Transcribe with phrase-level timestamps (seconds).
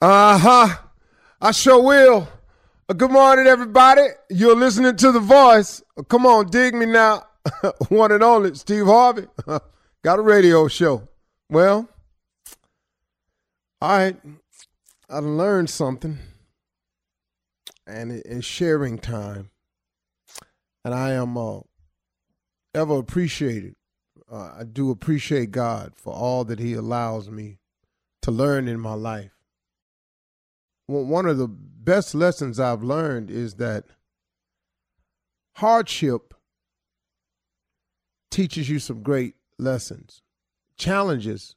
[0.00, 0.76] Uh huh.
[1.40, 2.28] I sure will.
[2.88, 4.02] Uh, good morning, everybody.
[4.30, 5.82] You're listening to The Voice.
[5.96, 7.26] Uh, come on, dig me now.
[7.88, 9.26] One and only, Steve Harvey.
[10.02, 11.08] Got a radio show.
[11.50, 11.88] Well,
[13.80, 14.16] all right.
[15.08, 16.18] I learned something,
[17.86, 19.50] and it- it's sharing time.
[20.84, 21.60] And I am uh,
[22.74, 23.74] ever appreciated.
[24.30, 27.58] Uh, I do appreciate God for all that He allows me
[28.22, 29.32] to learn in my life.
[30.90, 33.84] One of the best lessons I've learned is that
[35.54, 36.34] hardship
[38.28, 40.20] teaches you some great lessons.
[40.76, 41.54] Challenges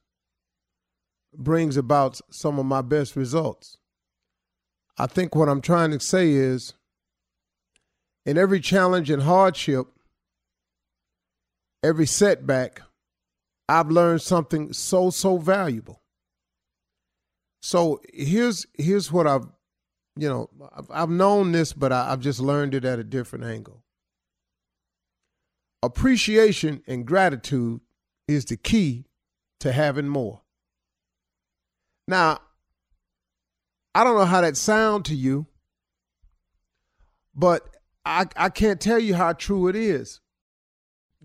[1.36, 3.78] brings about some of my best results.
[4.96, 6.74] I think what I'm trying to say is
[8.24, 9.88] in every challenge and hardship,
[11.82, 12.82] every setback,
[13.68, 16.03] I've learned something so so valuable.
[17.74, 19.48] So here's here's what I've
[20.14, 23.46] you know I've, I've known this, but I, I've just learned it at a different
[23.46, 23.82] angle.
[25.82, 27.80] Appreciation and gratitude
[28.28, 29.06] is the key
[29.58, 30.42] to having more.
[32.06, 32.38] Now,
[33.92, 35.48] I don't know how that sound to you,
[37.34, 37.76] but
[38.06, 40.20] I, I can't tell you how true it is.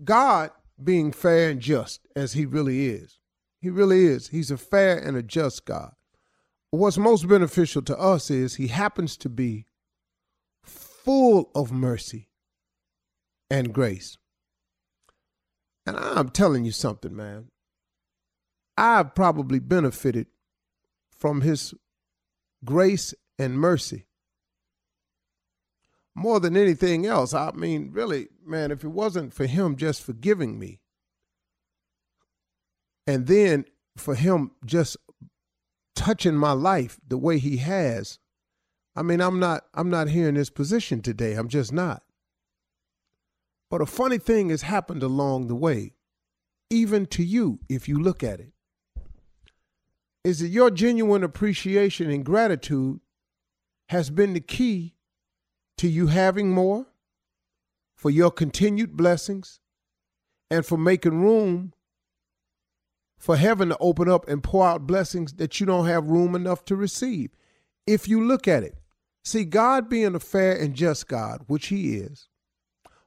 [0.02, 0.50] God
[0.82, 3.20] being fair and just as he really is.
[3.60, 4.30] He really is.
[4.30, 5.92] He's a fair and a just God.
[6.70, 9.66] What's most beneficial to us is he happens to be
[10.62, 12.28] full of mercy
[13.50, 14.16] and grace.
[15.84, 17.48] And I'm telling you something, man.
[18.76, 20.28] I've probably benefited
[21.10, 21.74] from his
[22.64, 24.06] grace and mercy
[26.14, 27.34] more than anything else.
[27.34, 30.80] I mean, really, man, if it wasn't for him just forgiving me,
[33.06, 33.64] and then
[33.96, 34.96] for him just
[36.10, 38.18] touching my life the way he has,
[38.96, 41.34] I mean, I'm not I'm not here in this position today.
[41.34, 42.02] I'm just not.
[43.70, 45.92] But a funny thing has happened along the way,
[46.68, 48.52] even to you if you look at it.
[50.24, 52.98] Is that your genuine appreciation and gratitude
[53.90, 54.96] has been the key
[55.78, 56.86] to you having more,
[57.96, 59.60] for your continued blessings,
[60.50, 61.72] and for making room
[63.20, 66.64] for heaven to open up and pour out blessings that you don't have room enough
[66.64, 67.30] to receive.
[67.86, 68.78] If you look at it,
[69.22, 72.28] see, God being a fair and just God, which He is,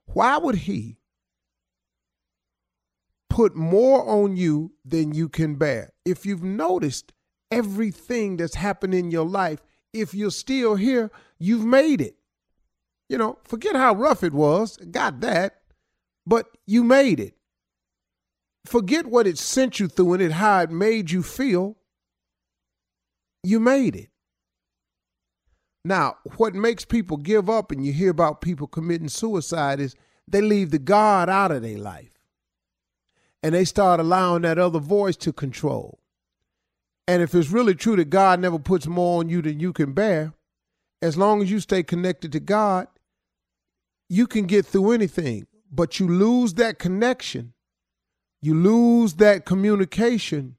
[0.05, 0.97] why would He
[3.27, 5.93] put more on you than you can bear?
[6.05, 7.11] If you've noticed
[7.49, 9.63] everything that's happened in your life,
[9.93, 11.09] if you're still here,
[11.39, 12.15] you've made it.
[13.09, 15.61] You know, forget how rough it was, got that,
[16.25, 17.33] but you made it.
[18.65, 21.77] Forget what it sent you through and it how it made you feel.
[23.43, 24.09] You made it.
[25.85, 29.95] Now, what makes people give up and you hear about people committing suicide is
[30.27, 32.11] they leave the God out of their life.
[33.41, 35.99] And they start allowing that other voice to control.
[37.05, 39.91] And if it's really true that God never puts more on you than you can
[39.91, 40.33] bear,
[41.01, 42.87] as long as you stay connected to God,
[44.07, 45.47] you can get through anything.
[45.69, 47.53] But you lose that connection,
[48.43, 50.57] you lose that communication,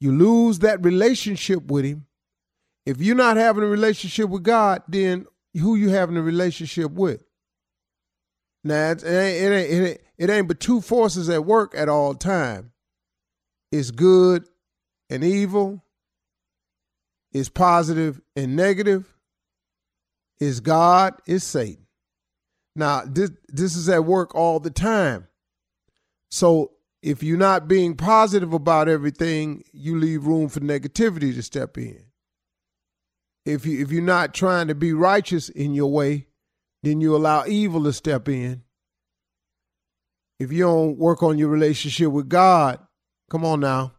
[0.00, 2.06] you lose that relationship with Him.
[2.84, 7.24] If you're not having a relationship with God, then who you having a relationship with?
[8.64, 11.88] Now it ain't, it ain't, it ain't, it ain't but two forces at work at
[11.88, 12.72] all time.
[13.70, 14.48] It's good
[15.08, 15.84] and evil.
[17.32, 19.16] It's positive and negative.
[20.40, 21.14] It's God.
[21.24, 21.86] It's Satan.
[22.74, 25.28] Now this this is at work all the time.
[26.30, 31.78] So if you're not being positive about everything, you leave room for negativity to step
[31.78, 32.04] in.
[33.46, 36.26] If you if you're not trying to be righteous in your way,
[36.82, 38.62] then you allow evil to step in.
[40.38, 42.78] If you don't work on your relationship with God,
[43.30, 43.94] come on now.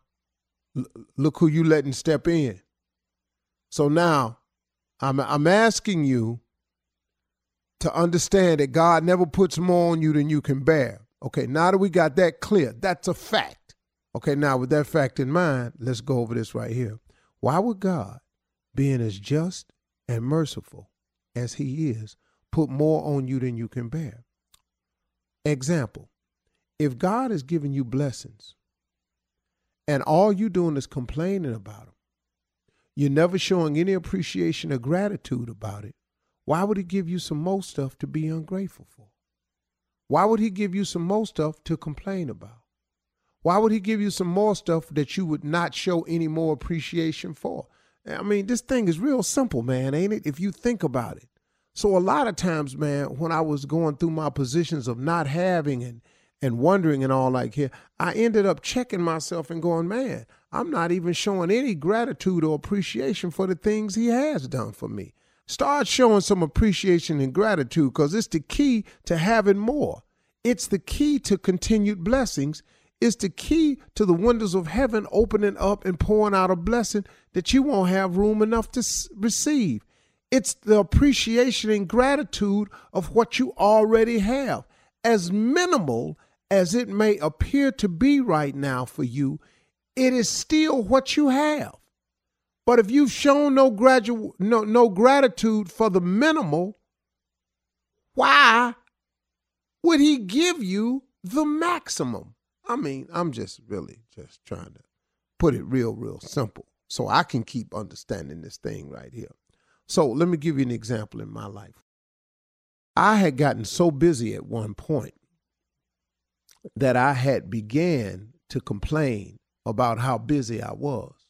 [0.78, 0.86] L-
[1.18, 2.62] look who you letting step in.
[3.72, 4.40] So now,
[5.00, 6.42] I'm I'm asking you
[7.80, 11.02] to understand that God never puts more on you than you can bear.
[11.24, 13.76] Okay, now that we got that clear, that's a fact.
[14.16, 17.00] Okay, now with that fact in mind, let's go over this right here.
[17.40, 18.20] Why would God,
[18.76, 19.72] being as just
[20.08, 20.90] and merciful
[21.36, 22.18] as He is,
[22.52, 24.26] put more on you than you can bear?
[25.46, 26.10] Example
[26.82, 28.56] if God is giving you blessings
[29.88, 31.94] and all you're doing is complaining about them,
[32.96, 35.94] you're never showing any appreciation or gratitude about it,
[36.46, 39.11] why would He give you some more stuff to be ungrateful for?
[40.12, 42.60] Why would He give you some more stuff to complain about?
[43.44, 46.52] Why would He give you some more stuff that you would not show any more
[46.52, 47.68] appreciation for?
[48.06, 50.28] I mean, this thing is real simple, man, ain't it?
[50.28, 51.30] If you think about it.
[51.74, 55.28] So a lot of times, man, when I was going through my positions of not
[55.28, 56.02] having and
[56.42, 60.72] and wondering and all like here, I ended up checking myself and going, man, I'm
[60.72, 65.14] not even showing any gratitude or appreciation for the things he has done for me.
[65.52, 70.02] Start showing some appreciation and gratitude because it's the key to having more.
[70.46, 72.64] It's the key to continued blessings.
[73.02, 77.04] It's the key to the windows of heaven opening up and pouring out a blessing
[77.34, 79.84] that you won't have room enough to receive.
[80.32, 84.66] It's the appreciation and gratitude of what you already have.
[85.04, 86.18] As minimal
[86.50, 89.42] as it may appear to be right now for you,
[89.98, 91.76] it is still what you have.
[92.66, 96.78] But if you've shown no, gradu- no, no gratitude for the minimal,
[98.14, 98.76] why
[99.84, 102.36] would he give you the maximum?
[102.68, 104.82] I mean, I'm just really just trying to
[105.40, 109.32] put it real, real simple so I can keep understanding this thing right here.
[109.88, 111.84] So let me give you an example in my life.
[112.96, 115.16] I had gotten so busy at one point
[116.76, 121.21] that I had began to complain about how busy I was.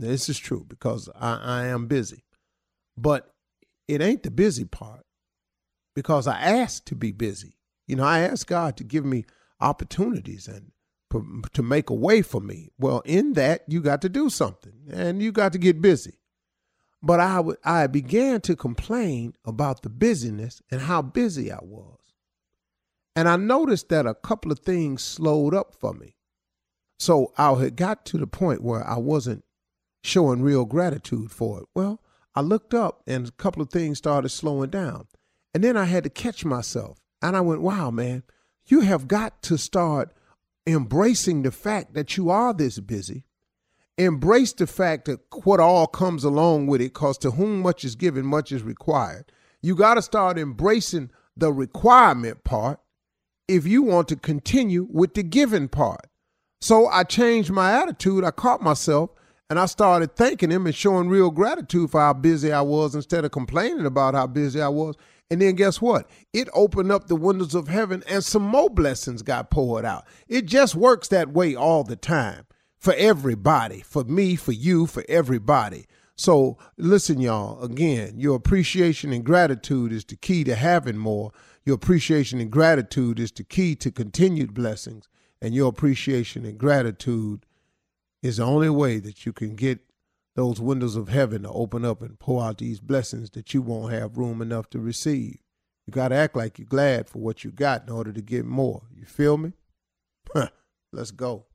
[0.00, 2.24] This is true because I, I am busy.
[2.96, 3.34] But
[3.86, 5.04] it ain't the busy part
[5.94, 7.58] because I asked to be busy.
[7.86, 9.26] You know, I asked God to give me
[9.60, 10.72] opportunities and
[11.52, 12.70] to make a way for me.
[12.78, 16.18] Well, in that, you got to do something and you got to get busy.
[17.02, 21.98] But I, w- I began to complain about the busyness and how busy I was.
[23.16, 26.16] And I noticed that a couple of things slowed up for me.
[26.98, 29.44] So I had got to the point where I wasn't
[30.02, 31.66] showing real gratitude for it.
[31.74, 32.00] Well,
[32.34, 35.06] I looked up and a couple of things started slowing down.
[35.52, 36.98] And then I had to catch myself.
[37.20, 38.22] And I went, wow, man,
[38.66, 40.12] you have got to start
[40.66, 43.24] embracing the fact that you are this busy.
[43.98, 47.96] Embrace the fact that what all comes along with it, because to whom much is
[47.96, 49.30] given, much is required.
[49.60, 52.80] You got to start embracing the requirement part
[53.48, 56.06] if you want to continue with the giving part.
[56.60, 58.24] So I changed my attitude.
[58.24, 59.10] I caught myself
[59.50, 63.24] and I started thanking him and showing real gratitude for how busy I was instead
[63.24, 64.94] of complaining about how busy I was.
[65.28, 66.08] And then guess what?
[66.32, 70.06] It opened up the windows of heaven and some more blessings got poured out.
[70.28, 72.46] It just works that way all the time
[72.78, 75.86] for everybody, for me, for you, for everybody.
[76.14, 81.32] So listen, y'all, again, your appreciation and gratitude is the key to having more.
[81.64, 85.08] Your appreciation and gratitude is the key to continued blessings.
[85.42, 87.46] And your appreciation and gratitude
[88.22, 89.80] is the only way that you can get
[90.36, 93.92] those windows of heaven to open up and pour out these blessings that you won't
[93.92, 95.38] have room enough to receive.
[95.86, 98.44] You got to act like you're glad for what you got in order to get
[98.44, 98.82] more.
[98.94, 99.52] You feel me?
[100.92, 101.46] Let's go.